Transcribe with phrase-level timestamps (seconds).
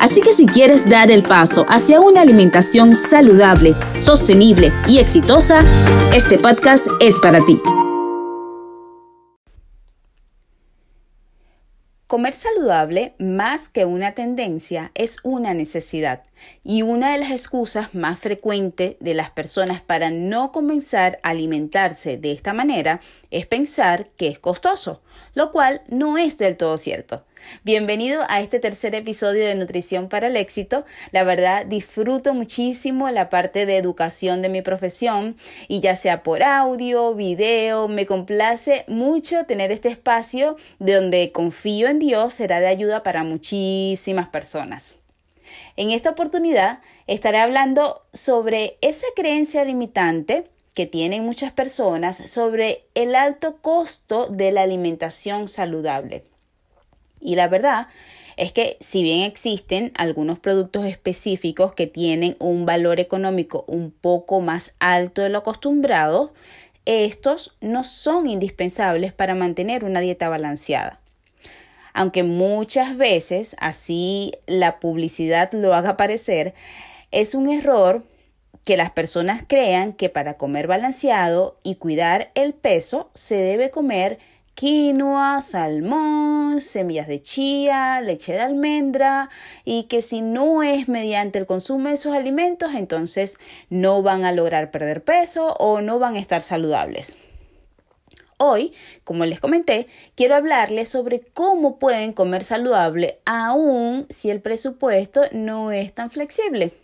[0.00, 5.58] Así que si quieres dar el paso hacia una alimentación saludable, sostenible y exitosa,
[6.14, 7.60] este podcast es para ti.
[12.06, 16.24] Comer saludable, más que una tendencia, es una necesidad
[16.64, 22.16] y una de las excusas más frecuentes de las personas para no comenzar a alimentarse
[22.16, 25.02] de esta manera es pensar que es costoso,
[25.34, 27.26] lo cual no es del todo cierto.
[27.64, 30.84] Bienvenido a este tercer episodio de Nutrición para el Éxito.
[31.12, 35.36] La verdad, disfruto muchísimo la parte de educación de mi profesión
[35.68, 41.98] y ya sea por audio, video, me complace mucho tener este espacio donde confío en
[41.98, 44.96] Dios será de ayuda para muchísimas personas.
[45.76, 50.44] En esta oportunidad estaré hablando sobre esa creencia limitante
[50.74, 56.29] que tienen muchas personas sobre el alto costo de la alimentación saludable.
[57.20, 57.88] Y la verdad
[58.36, 64.40] es que si bien existen algunos productos específicos que tienen un valor económico un poco
[64.40, 66.32] más alto de lo acostumbrado,
[66.86, 71.00] estos no son indispensables para mantener una dieta balanceada.
[71.92, 76.54] Aunque muchas veces así la publicidad lo haga parecer,
[77.10, 78.04] es un error
[78.64, 84.18] que las personas crean que para comer balanceado y cuidar el peso se debe comer
[84.60, 89.30] quinoa, salmón, semillas de chía, leche de almendra
[89.64, 93.38] y que si no es mediante el consumo de esos alimentos entonces
[93.70, 97.18] no van a lograr perder peso o no van a estar saludables.
[98.36, 105.22] Hoy, como les comenté, quiero hablarles sobre cómo pueden comer saludable aun si el presupuesto
[105.32, 106.74] no es tan flexible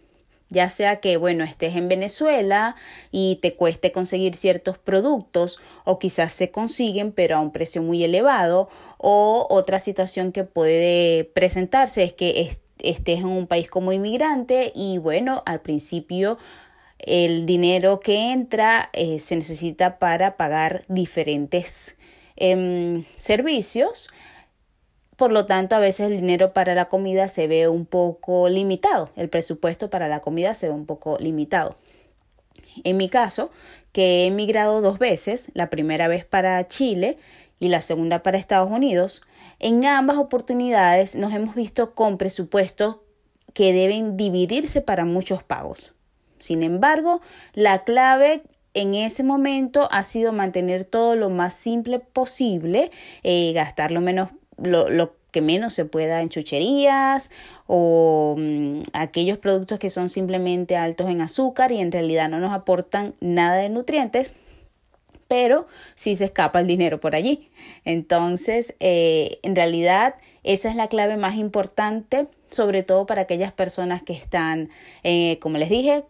[0.57, 2.77] ya sea que, bueno, estés en Venezuela
[3.11, 8.03] y te cueste conseguir ciertos productos o quizás se consiguen pero a un precio muy
[8.03, 12.51] elevado o otra situación que puede presentarse es que
[12.83, 16.39] estés en un país como inmigrante y bueno, al principio
[16.99, 21.99] el dinero que entra eh, se necesita para pagar diferentes
[22.37, 24.09] em, servicios
[25.17, 29.11] por lo tanto, a veces el dinero para la comida se ve un poco limitado,
[29.17, 31.77] el presupuesto para la comida se ve un poco limitado.
[32.85, 33.51] En mi caso,
[33.93, 37.17] que he emigrado dos veces, la primera vez para Chile
[37.59, 39.23] y la segunda para Estados Unidos,
[39.59, 42.97] en ambas oportunidades nos hemos visto con presupuestos
[43.55, 45.95] que deben dividirse para muchos pagos.
[46.39, 47.23] Sin embargo,
[47.55, 48.43] la clave
[48.75, 52.91] en ese momento ha sido mantener todo lo más simple posible,
[53.23, 57.31] eh, gastar lo menos lo, que menos se pueda en chucherías
[57.67, 62.55] o mm, aquellos productos que son simplemente altos en azúcar y en realidad no nos
[62.55, 64.35] aportan nada de nutrientes
[65.29, 67.49] pero sí se escapa el dinero por allí.
[67.85, 74.03] Entonces, eh, en realidad, esa es la clave más importante, sobre todo para aquellas personas
[74.03, 74.71] que están,
[75.03, 76.05] eh, como les dije,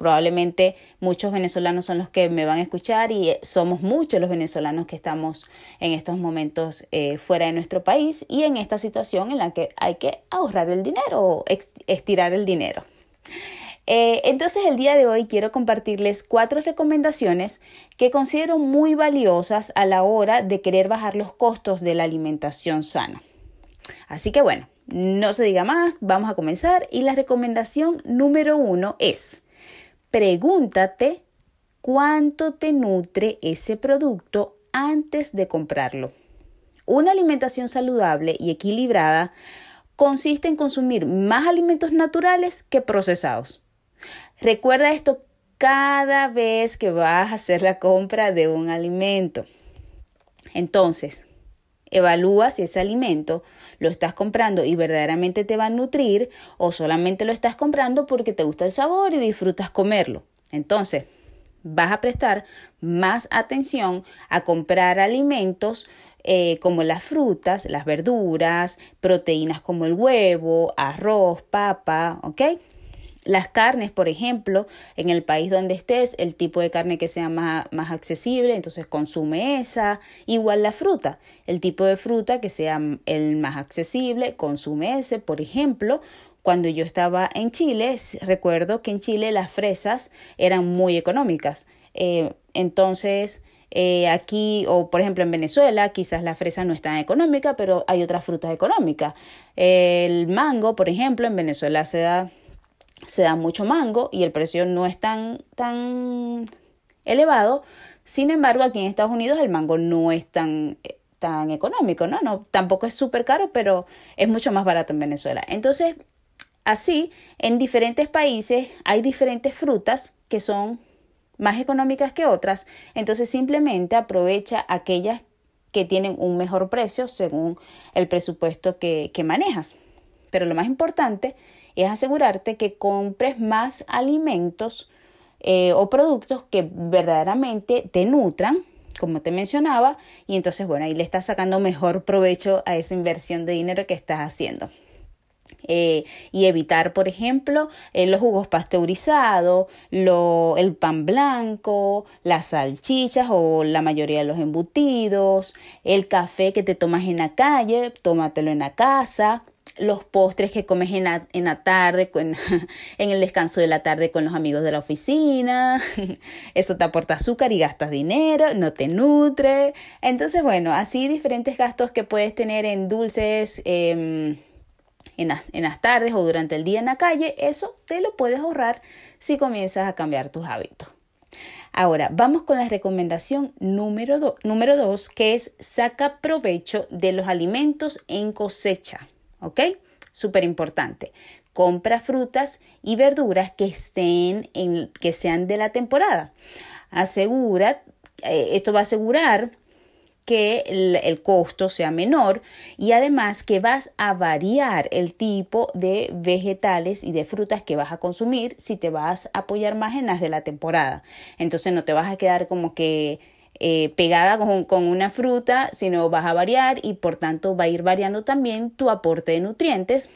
[0.00, 4.86] Probablemente muchos venezolanos son los que me van a escuchar y somos muchos los venezolanos
[4.86, 5.44] que estamos
[5.78, 9.68] en estos momentos eh, fuera de nuestro país y en esta situación en la que
[9.76, 11.44] hay que ahorrar el dinero o
[11.86, 12.82] estirar el dinero.
[13.86, 17.60] Eh, entonces el día de hoy quiero compartirles cuatro recomendaciones
[17.98, 22.84] que considero muy valiosas a la hora de querer bajar los costos de la alimentación
[22.84, 23.22] sana.
[24.08, 28.96] Así que bueno, no se diga más, vamos a comenzar y la recomendación número uno
[28.98, 29.42] es
[30.10, 31.22] Pregúntate
[31.80, 36.10] cuánto te nutre ese producto antes de comprarlo.
[36.84, 39.32] Una alimentación saludable y equilibrada
[39.94, 43.62] consiste en consumir más alimentos naturales que procesados.
[44.40, 45.22] Recuerda esto
[45.58, 49.46] cada vez que vas a hacer la compra de un alimento.
[50.54, 51.24] Entonces,
[51.90, 53.44] evalúa si ese alimento
[53.80, 58.32] lo estás comprando y verdaderamente te va a nutrir o solamente lo estás comprando porque
[58.32, 60.22] te gusta el sabor y disfrutas comerlo.
[60.52, 61.06] Entonces,
[61.62, 62.44] vas a prestar
[62.80, 65.88] más atención a comprar alimentos
[66.22, 72.42] eh, como las frutas, las verduras, proteínas como el huevo, arroz, papa, ¿ok?
[73.24, 77.28] Las carnes, por ejemplo, en el país donde estés, el tipo de carne que sea
[77.28, 80.00] más, más, accesible, entonces consume esa.
[80.26, 85.18] Igual la fruta, el tipo de fruta que sea el más accesible, consume ese.
[85.18, 86.00] Por ejemplo,
[86.42, 91.66] Cuando yo estaba en Chile, recuerdo que en Chile las fresas eran muy económicas.
[91.94, 96.96] Eh, entonces, eh, aquí, o por ejemplo en Venezuela, quizás la fresa no es tan
[96.96, 99.14] económica, pero hay otras frutas económicas.
[99.56, 102.30] El mango, por ejemplo, en Venezuela se da,
[103.06, 106.46] se da mucho mango y el precio no es tan, tan
[107.04, 107.62] elevado.
[108.04, 110.78] Sin embargo, aquí en Estados Unidos el mango no es tan
[111.20, 112.18] tan económico, ¿no?
[112.22, 113.86] no tampoco es súper caro, pero
[114.16, 115.44] es mucho más barato en Venezuela.
[115.46, 115.94] Entonces,
[116.64, 120.80] así, en diferentes países hay diferentes frutas que son
[121.36, 125.22] más económicas que otras, entonces simplemente aprovecha aquellas
[125.72, 127.58] que tienen un mejor precio según
[127.94, 129.76] el presupuesto que, que manejas.
[130.30, 131.36] Pero lo más importante
[131.76, 134.90] es asegurarte que compres más alimentos
[135.40, 138.58] eh, o productos que verdaderamente te nutran,
[138.98, 139.96] como te mencionaba,
[140.26, 143.94] y entonces, bueno, ahí le estás sacando mejor provecho a esa inversión de dinero que
[143.94, 144.70] estás haciendo.
[145.66, 153.28] Eh, y evitar, por ejemplo, eh, los jugos pasteurizados, lo, el pan blanco, las salchichas
[153.30, 158.50] o la mayoría de los embutidos, el café que te tomas en la calle, tómatelo
[158.50, 159.44] en la casa,
[159.78, 162.10] los postres que comes en la, en la tarde,
[162.98, 165.82] en el descanso de la tarde con los amigos de la oficina.
[166.54, 169.74] Eso te aporta azúcar y gastas dinero, no te nutre.
[170.02, 173.62] Entonces, bueno, así diferentes gastos que puedes tener en dulces.
[173.64, 174.38] Em,
[175.16, 178.16] en las, en las tardes o durante el día en la calle, eso te lo
[178.16, 178.80] puedes ahorrar
[179.18, 180.88] si comienzas a cambiar tus hábitos.
[181.72, 187.28] Ahora, vamos con la recomendación número 2, número dos, que es saca provecho de los
[187.28, 189.09] alimentos en cosecha.
[189.40, 189.60] ¿Ok?
[190.12, 191.12] Súper importante.
[191.52, 196.32] Compra frutas y verduras que estén en, que sean de la temporada.
[196.90, 197.82] Asegura,
[198.22, 199.50] eh, esto va a asegurar
[200.24, 200.62] que
[201.02, 202.40] el, costo sea menor
[202.76, 207.90] y además que vas a variar el tipo de vegetales y de frutas que vas
[207.90, 211.02] a consumir si te vas a apoyar más en las de la temporada.
[211.38, 213.18] Entonces no te vas a quedar como que
[213.60, 217.82] eh, pegada con, una fruta, sino vas a variar y por tanto va a ir
[217.82, 220.10] variando también tu aporte de nutrientes.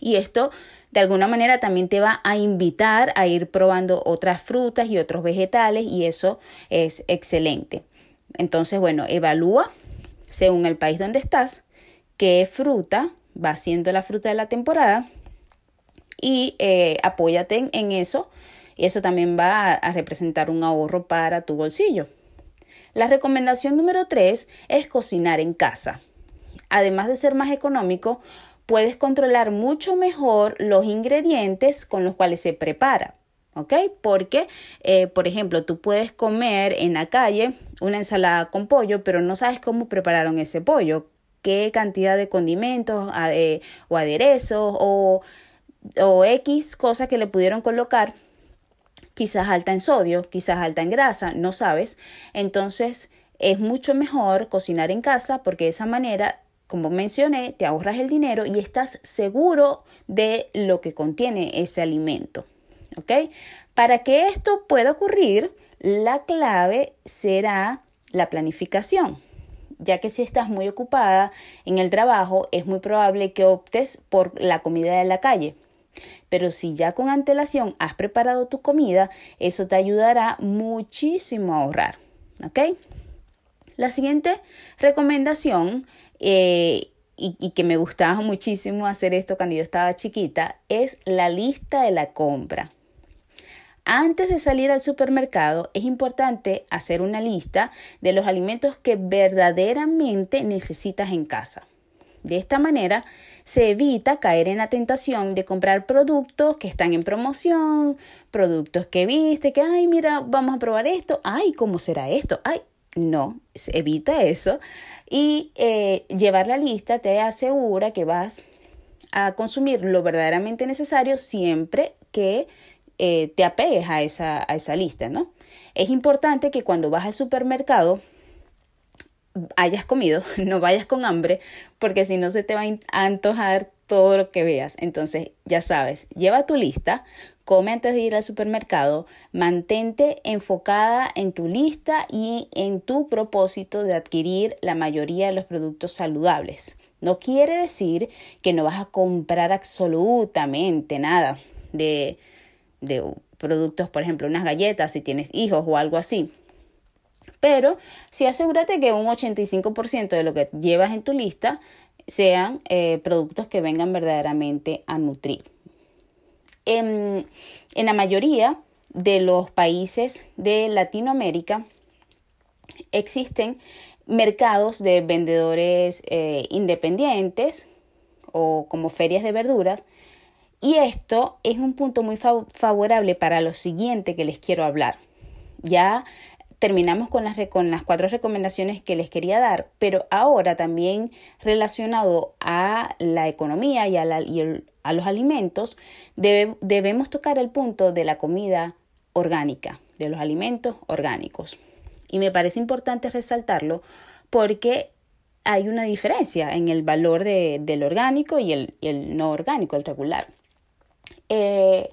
[0.00, 0.50] Y esto
[0.90, 5.22] de alguna manera también te va a invitar a ir probando otras frutas y otros
[5.22, 7.84] vegetales y eso es excelente.
[8.38, 9.70] Entonces, bueno, evalúa
[10.28, 11.64] según el país donde estás
[12.16, 15.08] qué fruta va siendo la fruta de la temporada
[16.20, 18.30] y eh, apóyate en, eso
[18.74, 22.08] y eso también va a, representar un ahorro para tu bolsillo.
[22.96, 26.00] La recomendación número tres es cocinar en casa.
[26.70, 28.22] Además de ser más económico,
[28.64, 33.14] puedes controlar mucho mejor los ingredientes con los cuales se prepara.
[33.52, 33.74] ¿ok?
[34.00, 34.48] Porque,
[34.82, 37.52] eh, por ejemplo, tú puedes comer en la calle
[37.82, 41.10] una ensalada con pollo, pero no sabes cómo prepararon ese pollo,
[41.42, 43.12] qué cantidad de condimentos
[43.88, 48.14] o aderezos o X cosas que le pudieron colocar,
[49.16, 51.98] quizás alta en sodio, quizás alta en grasa, no sabes.
[52.34, 53.10] Entonces,
[53.40, 58.08] es mucho mejor cocinar en casa porque de esa manera como mencioné, te ahorras el
[58.08, 62.44] dinero y estás seguro de lo que contiene ese alimento.
[62.96, 63.30] ¿ok?
[63.74, 69.18] Para que esto pueda ocurrir, la clave será la planificación,
[69.78, 71.32] ya que si estás muy ocupada
[71.66, 75.54] en el trabajo, es muy probable que optes por la comida de la calle.
[76.28, 81.98] Pero si ya con antelación has preparado tu comida, eso te ayudará muchísimo a ahorrar.
[82.44, 82.76] ¿Ok?
[83.76, 84.40] La siguiente
[84.78, 85.86] recomendación,
[86.18, 91.28] eh, y, y, que me gustaba muchísimo hacer esto cuando yo estaba chiquita, es la
[91.30, 92.70] lista de la compra.
[93.88, 100.42] Antes de salir al supermercado es importante hacer una lista de los alimentos que verdaderamente
[100.42, 101.68] necesitas en casa.
[102.26, 103.04] De esta manera
[103.44, 107.96] se evita caer en la tentación de comprar productos que están en promoción,
[108.32, 112.40] productos que viste, que, ay, mira, vamos a probar esto, ay, ¿cómo será esto?
[112.42, 112.62] Ay,
[112.96, 114.58] no, evita eso.
[115.08, 118.44] Y eh, llevar la lista te asegura que vas
[119.12, 122.48] a consumir lo verdaderamente necesario siempre que
[122.98, 125.30] eh, te apegues a esa, a esa lista, ¿no?
[125.76, 128.00] Es importante que cuando vas al supermercado
[129.56, 131.40] hayas comido, no vayas con hambre,
[131.78, 134.76] porque si no se te va a antojar todo lo que veas.
[134.78, 137.04] Entonces, ya sabes, lleva tu lista,
[137.44, 143.84] come antes de ir al supermercado, mantente enfocada en tu lista y en tu propósito
[143.84, 146.76] de adquirir la mayoría de los productos saludables.
[147.00, 148.08] No quiere decir
[148.42, 151.38] que no vas a comprar absolutamente nada
[151.72, 152.18] de
[152.80, 153.02] de
[153.38, 156.30] productos, por ejemplo, unas galletas si tienes hijos o algo así.
[157.40, 157.76] Pero
[158.10, 161.60] sí asegúrate que un 85% de lo que llevas en tu lista
[162.06, 165.44] sean eh, productos que vengan verdaderamente a nutrir.
[166.64, 167.26] En,
[167.74, 168.58] en la mayoría
[168.92, 171.64] de los países de Latinoamérica
[172.92, 173.58] existen
[174.06, 177.68] mercados de vendedores eh, independientes
[178.32, 179.82] o como ferias de verduras
[180.60, 184.96] y esto es un punto muy favorable para lo siguiente que les quiero hablar.
[185.62, 186.04] Ya
[186.58, 191.10] terminamos con las, con las cuatro recomendaciones que les quería dar, pero ahora también
[191.42, 195.76] relacionado a la economía y a, a los alimentos,
[196.16, 198.74] debemos tocar el punto de la comida
[199.12, 201.58] orgánica, de los alimentos orgánicos.
[202.10, 203.82] Y me parece importante resaltarlo
[204.30, 204.90] porque
[205.44, 210.28] hay una diferencia en el valor del orgánico y el, no orgánico, el regular.
[211.28, 211.90] Eh,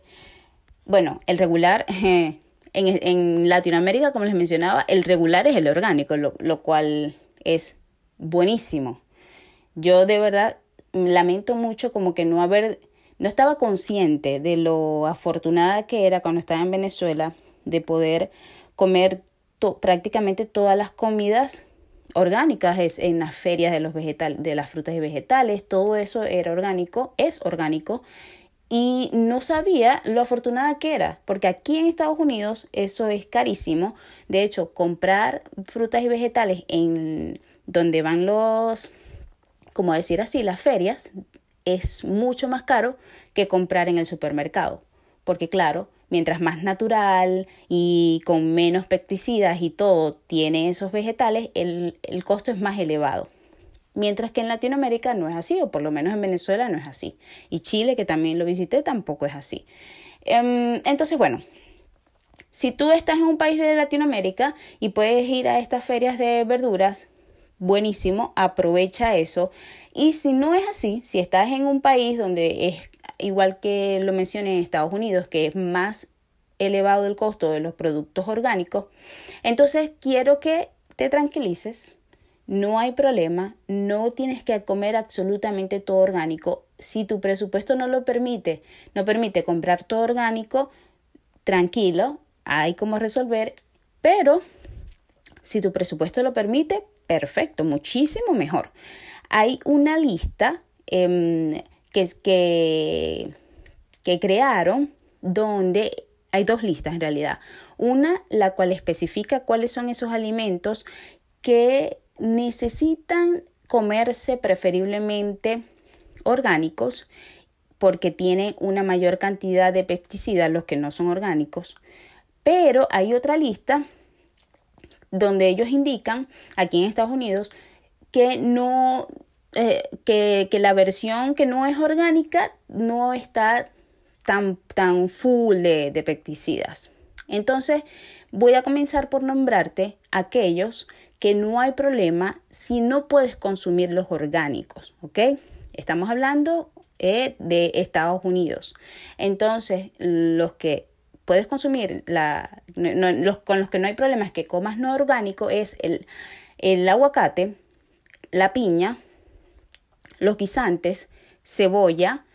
[0.85, 1.85] bueno, el regular
[2.73, 7.79] En, Latinoamérica, como les mencionaba, el regular es el orgánico, lo, cual es
[8.17, 8.99] buenísimo.
[9.75, 10.57] Yo de verdad
[10.91, 12.79] lamento mucho como que no haber,
[13.19, 18.31] no estaba consciente de lo afortunada que era cuando estaba en Venezuela de poder
[18.75, 19.21] comer
[19.79, 21.65] prácticamente todas las comidas
[22.15, 26.23] orgánicas es en las ferias de los vegetales de las frutas y vegetales todo eso
[26.23, 28.03] era orgánico es orgánico
[28.75, 33.93] y no sabía lo afortunada que era, porque aquí en Estados Unidos eso es carísimo.
[34.29, 38.89] De hecho, comprar frutas y vegetales en donde van los,
[39.73, 41.11] como decir así, las ferias,
[41.65, 42.97] es mucho más caro
[43.35, 44.81] que comprar en el supermercado.
[45.23, 51.99] Porque claro, mientras más natural y con menos pesticidas y todo tiene esos vegetales, el,
[52.01, 53.27] el costo es más elevado
[53.93, 56.87] mientras que en Latinoamérica no es así, o por lo menos en Venezuela no es
[56.87, 57.17] así.
[57.49, 59.65] Y Chile, que también lo visité, tampoco es así.
[60.25, 61.41] Em, entonces, bueno,
[62.51, 66.43] si tú estás en un país de Latinoamérica y puedes ir a estas ferias de
[66.43, 67.09] verduras,
[67.59, 69.51] buenísimo, aprovecha eso.
[69.93, 74.13] Y si no es así, si estás en un país donde es igual que lo
[74.13, 76.09] mencioné en Estados Unidos, que es más
[76.59, 78.85] elevado el costo de los productos orgánicos,
[79.43, 81.99] entonces quiero que te tranquilices,
[82.47, 86.65] no hay problema, no tienes que comer absolutamente todo orgánico.
[86.77, 88.61] Si tu presupuesto no lo permite,
[88.93, 90.69] no permite comprar todo orgánico,
[91.43, 93.53] tranquilo, hay como resolver,
[94.01, 94.41] pero
[95.41, 98.71] si tu presupuesto lo permite, perfecto, muchísimo mejor.
[99.29, 103.33] Hay una lista em, que, que,
[104.03, 107.39] que crearon donde hay dos listas en realidad.
[107.77, 110.85] Una, la cual especifica cuáles son esos alimentos
[111.41, 115.61] que necesitan comerse preferiblemente
[116.23, 117.07] orgánicos
[117.77, 121.75] porque tienen una mayor cantidad de pesticidas los que no son orgánicos.
[122.43, 123.83] Pero hay otra lista
[125.11, 127.49] donde ellos indican aquí en Estados Unidos
[128.11, 129.07] que no
[129.53, 133.69] eh, que, que, la versión que no es orgánica no está
[134.23, 136.93] tan, tan full de, de pesticidas.
[137.27, 137.83] Entonces,
[138.31, 140.87] voy a comenzar por nombrarte aquellos
[141.23, 145.39] que no hay problema si no puedes consumir los orgánicos, ¿ok?
[145.71, 148.75] Estamos hablando eh, de Estados Unidos.
[149.17, 150.89] Entonces, los que
[151.23, 155.49] puedes consumir, la, los, con los que no hay problema es que comas no orgánico
[155.49, 156.05] es el,
[156.57, 157.55] el aguacate,
[158.31, 158.97] la piña,
[160.19, 161.09] los guisantes,
[161.45, 162.25] cebolla,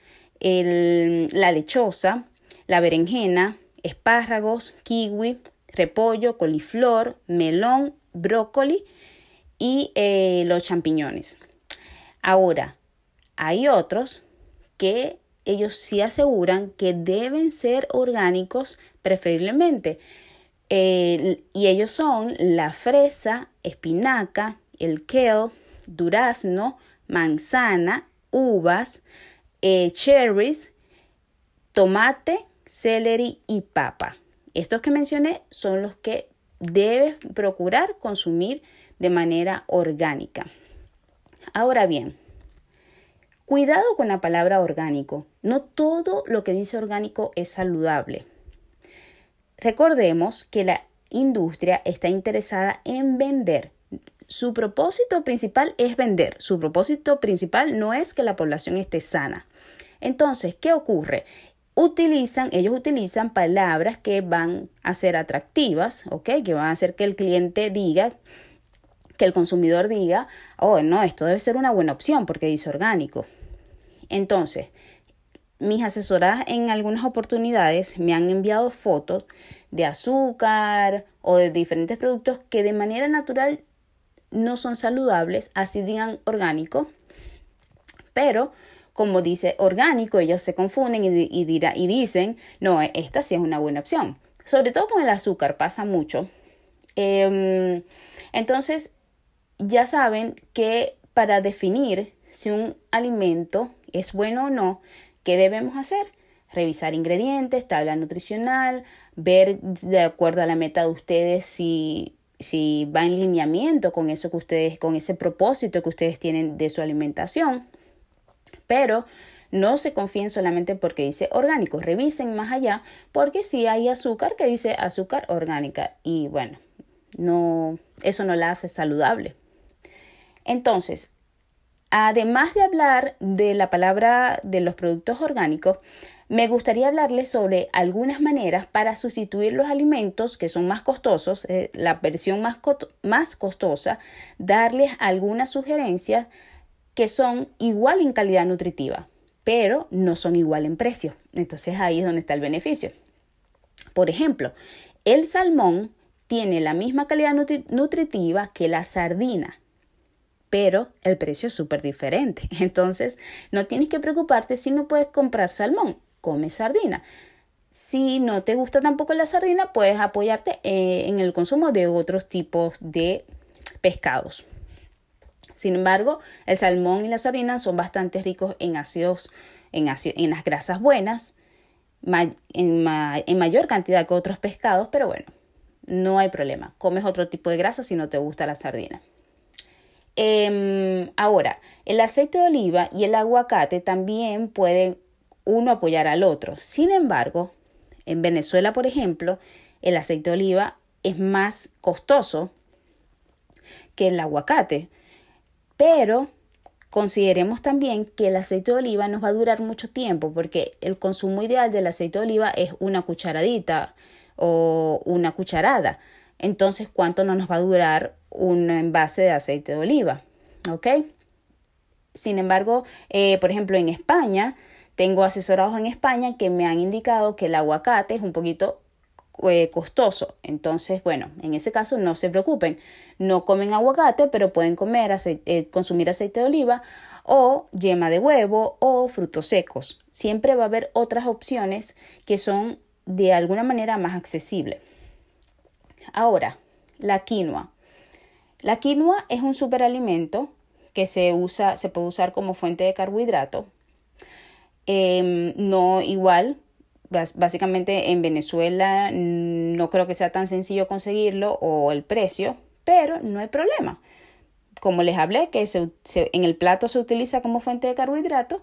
[0.41, 2.25] la lechosa,
[2.67, 5.41] la berenjena, espárragos, kiwi,
[5.75, 8.85] repollo, coliflor, melón brócoli
[9.59, 11.39] y eh, los champiñones.
[12.23, 12.77] Ahora,
[13.37, 14.23] hay otros
[14.77, 19.99] que ellos sí aseguran que deben ser orgánicos preferiblemente.
[20.71, 25.51] y ellos son la fresa, espinaca, el kale,
[25.87, 29.03] durazno, manzana, uvas,
[29.63, 30.75] eh, cherries,
[31.73, 34.15] tomate, celery y papa.
[34.55, 36.28] Estos que mencioné son los que
[36.61, 38.63] debes procurar consumir
[38.99, 40.47] de manera orgánica.
[41.55, 42.17] Ahora bien,
[43.45, 45.27] cuidado con la palabra orgánico.
[45.43, 48.25] No todo lo que dice orgánico es saludable.
[49.57, 53.73] Recordemos que la industria está interesada en vender.
[54.27, 56.37] Su propósito principal es vender.
[56.39, 59.47] Su propósito principal no es que la población esté sana.
[60.01, 61.25] Entonces, ¿qué ocurre?
[61.79, 66.43] Utilizan, ellos utilizan palabras que van a ser atractivas, ¿ok?
[66.45, 68.15] Que van a hacer que el cliente diga,
[69.17, 70.27] que el consumidor diga,
[70.59, 73.27] oh, no, esto debe ser una buena opción porque dice orgánico.
[74.09, 74.71] Entonces,
[75.61, 79.27] mis asesoras en algunas oportunidades me han enviado fotos
[79.71, 83.61] de azúcar o de diferentes productos que de manera natural
[84.33, 86.89] no son saludables, así digan orgánico,
[88.15, 88.51] Pero
[88.99, 93.61] como dice orgánico, ellos se confunden y, y, y dicen, no, esta sí es una
[93.61, 94.19] buena opción.
[94.45, 96.29] Sobre todo con el azúcar pasa mucho.
[96.97, 97.85] Eh,
[98.33, 98.97] entonces,
[99.61, 104.83] ya saben que para definir si un alimento es bueno o no,
[105.23, 106.05] ¿qué debemos hacer?
[106.53, 108.83] Revisar ingredientes, tabla nutricional,
[109.15, 114.29] ver de acuerdo a la meta de ustedes si, si va en lineamiento con eso
[114.29, 117.69] que ustedes, con ese propósito que ustedes tienen de su alimentación.
[118.69, 119.05] Pero
[119.51, 124.47] no se confíen solamente porque dice orgánico, revisen más allá porque si hay azúcar que
[124.47, 126.59] dice azúcar orgánica y bueno,
[127.17, 129.35] no eso no la hace saludable.
[130.45, 131.13] Entonces,
[131.91, 135.79] además de hablar de la palabra de los productos orgánicos,
[136.29, 141.71] me gustaría hablarles sobre algunas maneras para sustituir los alimentos que son más costosos, eh,
[141.73, 142.59] la versión más,
[143.03, 143.99] más costosa,
[144.37, 146.27] darles algunas sugerencias
[146.99, 149.07] que son igual en calidad nutritiva,
[149.45, 151.15] pero no son igual en precio.
[151.33, 152.91] Entonces ahí es donde está el beneficio.
[153.95, 154.53] Por ejemplo,
[155.05, 155.93] el salmón
[156.27, 157.37] tiene la misma calidad
[157.69, 159.61] nutritiva que la sardina,
[160.51, 162.49] pero el precio es súper diferente.
[162.59, 163.21] Entonces,
[163.53, 167.05] no tienes que preocuparte si no puedes comprar salmón, come sardina.
[167.71, 172.29] Si no te gusta tampoco la sardina, puedes apoyarte eh, en el consumo de otros
[172.29, 173.25] tipos de
[173.83, 174.45] pescados.
[175.59, 179.33] Sin embargo, el salmón y la sardina son bastante ricos en ácidos,
[179.73, 181.37] en, en las grasas buenas,
[182.53, 185.25] en, mayor cantidad que otros pescados, pero bueno,
[185.85, 186.77] no hay problema.
[186.79, 189.03] Comes otro tipo de grasa si no te gusta la sardina.
[190.15, 194.97] Em, ahora, el aceite de oliva y el aguacate también pueden
[195.45, 196.55] uno apoyar al otro.
[196.55, 197.51] Sin embargo,
[198.07, 199.41] en Venezuela, por ejemplo,
[199.83, 202.53] el aceite de oliva es más costoso
[203.97, 204.89] que el aguacate.
[205.79, 206.29] Pero
[206.91, 210.99] consideremos también que el aceite de oliva nos va a durar mucho tiempo porque el
[210.99, 213.95] consumo ideal del aceite de oliva es una cucharadita
[214.37, 216.01] o una cucharada.
[216.39, 220.23] Entonces, ¿cuánto no nos va a durar un envase de aceite de oliva?
[220.71, 220.89] ¿Ok?
[222.15, 224.57] Sin embargo, eh, por ejemplo, en España,
[224.97, 228.81] tengo asesorados en España que me han indicado que el aguacate es un poquito
[229.49, 230.35] eh, costoso.
[230.43, 232.79] Entonces, bueno, en ese caso no se preocupen.
[233.19, 236.83] No comen aguacate, pero pueden comer eh, consumir aceite de oliva
[237.25, 240.01] o yema de huevo o frutos secos.
[240.11, 244.79] Siempre va a haber otras opciones que son de alguna manera más accesibles.
[246.13, 246.59] Ahora,
[246.99, 247.71] la quinoa.
[248.61, 250.49] La quinoa es un superalimento
[250.93, 253.67] que se usa, se puede usar como fuente de carbohidrato.
[254.87, 256.57] Em, no igual
[257.11, 263.41] básicamente en Venezuela no creo que sea tan sencillo conseguirlo o el precio, pero no
[263.41, 264.01] hay problema.
[264.81, 265.67] Como les hablé, que
[266.15, 268.63] en el plato se utiliza como fuente de carbohidratos,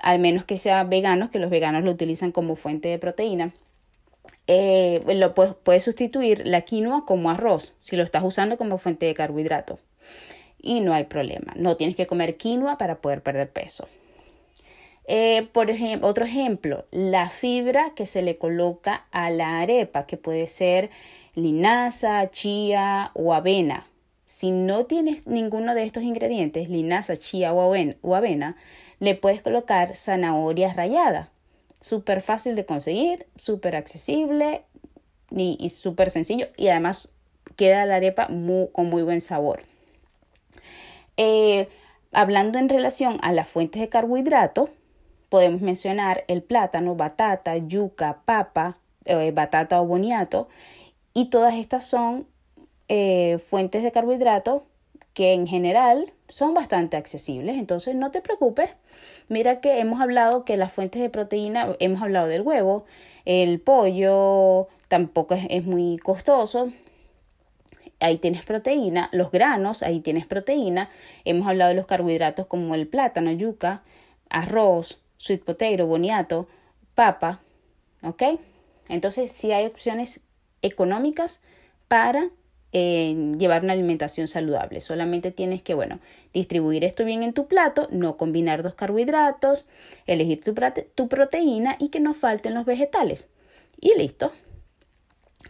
[0.00, 3.52] al menos que sea veganos, que los veganos lo utilizan como fuente de proteína.
[4.46, 9.06] Eh, lo puedes, puedes sustituir la quinoa como arroz si lo estás usando como fuente
[9.06, 9.80] de carbohidratos.
[10.60, 11.52] Y no hay problema.
[11.56, 13.88] No tienes que comer quinoa para poder perder peso.
[15.06, 20.16] Eh, por ejemplo, otro ejemplo, la fibra que se le coloca a la arepa, que
[20.16, 20.90] puede ser
[21.34, 23.86] linaza, chía o avena.
[24.26, 28.56] Si no tienes ninguno de estos ingredientes, linaza, chía o avena,
[28.98, 31.30] le puedes colocar zanahoria rallada.
[31.80, 34.62] Súper fácil de conseguir, súper accesible
[35.30, 36.48] y, súper sencillo.
[36.56, 37.12] Y además
[37.56, 39.62] queda la arepa con muy buen sabor.
[41.18, 41.68] Eh,
[42.12, 44.70] hablando en relación a las fuentes de carbohidratos,
[45.28, 50.48] Podemos mencionar el plátano, batata, yuca, papa, eh, batata o boniato.
[51.12, 52.26] Y todas estas son
[52.88, 54.62] eh, fuentes de carbohidratos
[55.14, 58.70] que en general son bastante accesibles, entonces no te preocupes.
[59.28, 62.84] Mira que hemos hablado que las fuentes de proteína, hemos hablado del huevo,
[63.24, 66.70] el pollo tampoco es, es muy costoso,
[68.00, 70.90] ahí tienes proteína, los granos, ahí tienes proteína,
[71.24, 73.82] hemos hablado de los carbohidratos como el plátano, yuca,
[74.28, 76.48] arroz, sweet potato, boniato,
[76.94, 77.40] papa,
[78.02, 78.22] ¿ok?
[78.88, 80.20] Entonces sí hay opciones
[80.62, 81.40] económicas
[81.88, 82.30] para
[82.72, 84.80] eh, llevar una alimentación saludable.
[84.80, 86.00] Solamente tienes que, bueno,
[86.32, 89.68] distribuir esto bien en tu plato, no combinar dos carbohidratos,
[90.06, 90.54] elegir tu,
[90.94, 93.30] tu proteína y que no falten los vegetales.
[93.80, 94.32] Y listo.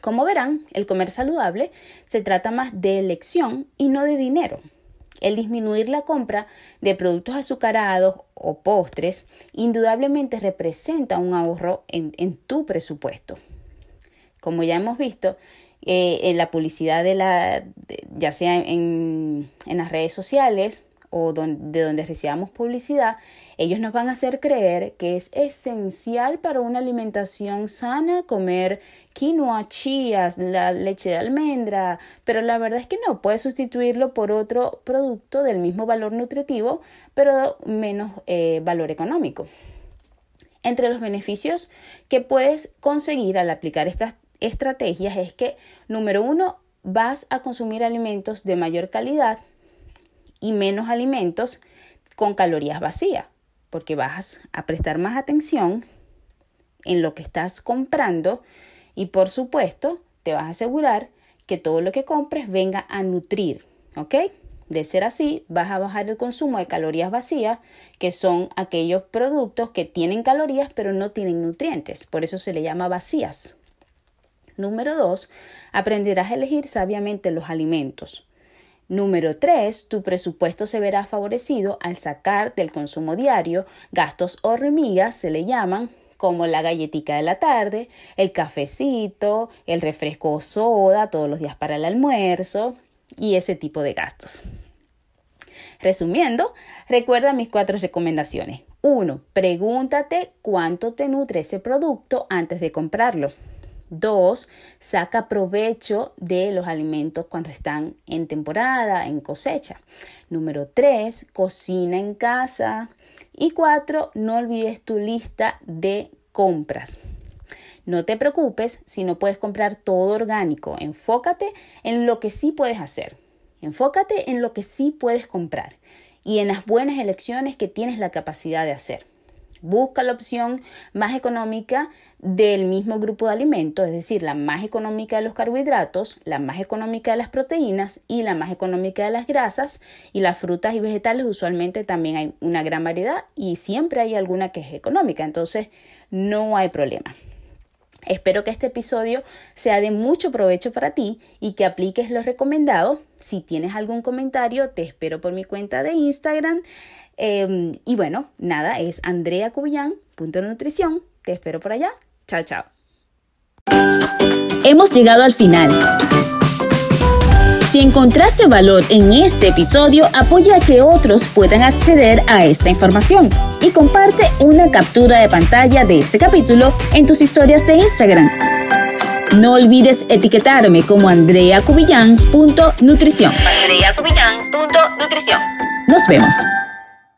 [0.00, 1.72] Como verán, el comer saludable
[2.05, 4.61] se trata más de elección y no de dinero.
[5.24, 6.46] El disminuir la compra
[6.82, 13.38] de productos azucarados o postres indudablemente representa un ahorro en, tu presupuesto.
[14.40, 15.38] Como ya hemos visto,
[15.80, 17.64] eh, en la publicidad de la,
[18.18, 20.84] ya sea en, en las redes sociales
[21.16, 23.18] o de donde recibamos publicidad,
[23.57, 28.81] ellos nos van a hacer creer que es esencial para una alimentación sana comer
[29.12, 34.33] quinoa, chías, la leche de almendra, pero la verdad es que no, puedes sustituirlo por
[34.33, 36.83] otro producto del mismo valor nutritivo,
[37.14, 39.46] pero menos eh, valor económico.
[40.64, 41.70] Entre los beneficios
[42.09, 48.42] que puedes conseguir al aplicar estas estrategias es que, número uno, vas a consumir alimentos
[48.42, 49.38] de mayor calidad
[50.44, 51.62] y menos alimentos
[52.16, 53.24] con calorías vacías,
[53.70, 55.87] porque vas a prestar más atención
[56.85, 58.42] en lo que estás comprando
[58.94, 61.09] y por supuesto te vas a asegurar
[61.46, 63.64] que todo lo que compres venga a nutrir,
[63.96, 64.16] ¿ok?
[64.68, 67.59] De ser así, vas a bajar el consumo de calorías vacías,
[67.98, 72.61] que son aquellos productos que tienen calorías pero no tienen nutrientes, por eso se le
[72.61, 73.57] llama vacías.
[74.59, 75.30] Número dos,
[75.72, 78.26] aprenderás a elegir sabiamente los alimentos.
[78.88, 79.88] Número 3.
[79.88, 85.90] Tu presupuesto se verá favorecido al sacar del consumo diario gastos hormigas, se le llaman,
[86.16, 91.56] como la galletita de la tarde, el cafecito, el refresco o soda todos los días
[91.56, 92.74] para el almuerzo
[93.18, 94.42] y ese tipo de gastos.
[95.80, 96.54] Resumiendo,
[96.88, 98.62] recuerda mis cuatro recomendaciones.
[98.82, 99.20] 1.
[99.32, 103.32] Pregúntate cuánto te nutre ese producto antes de comprarlo.
[104.00, 109.80] Dos, saca provecho de los alimentos cuando están en temporada, en cosecha.
[110.30, 112.90] Número tres, cocina en casa.
[113.33, 116.98] Y cuatro, no olvides tu lista de compras.
[117.87, 120.76] No te preocupes si no puedes comprar todo orgánico.
[120.78, 121.52] Enfócate
[121.83, 123.16] en lo que sí puedes hacer.
[123.61, 125.76] Enfócate en lo que sí puedes comprar
[126.22, 129.07] y en las buenas elecciones que tienes la capacidad de hacer.
[129.64, 130.61] Busca la opción
[130.92, 136.18] más económica del mismo grupo de alimentos, es decir, la más económica de los carbohidratos,
[136.24, 139.81] la más económica de las proteínas y la más económica de las grasas.
[140.12, 144.50] Y las frutas y vegetales usualmente también hay una gran variedad y siempre hay alguna
[144.50, 145.68] que es económica, entonces
[146.11, 147.16] no hay problema.
[148.07, 149.22] Espero que este episodio
[149.55, 153.00] sea de mucho provecho para ti y que apliques lo recomendado.
[153.18, 156.61] Si tienes algún comentario, te espero por mi cuenta de Instagram
[157.16, 161.03] Em, y bueno, nada, es andreacubillán.nutrición.
[161.22, 161.90] Te espero por allá.
[162.27, 162.64] Chao, chao.
[164.64, 165.98] Hemos llegado al final.
[167.70, 173.29] Si encontraste valor en este episodio, apoya a que otros puedan acceder a esta información
[173.61, 178.31] y comparte una captura de pantalla de este capítulo en tus historias de Instagram.
[179.40, 183.33] No olvides etiquetarme como andreacubillán.nutrición.
[183.33, 185.40] Andreacubillán.nutrición.
[185.88, 186.37] Nos vemos.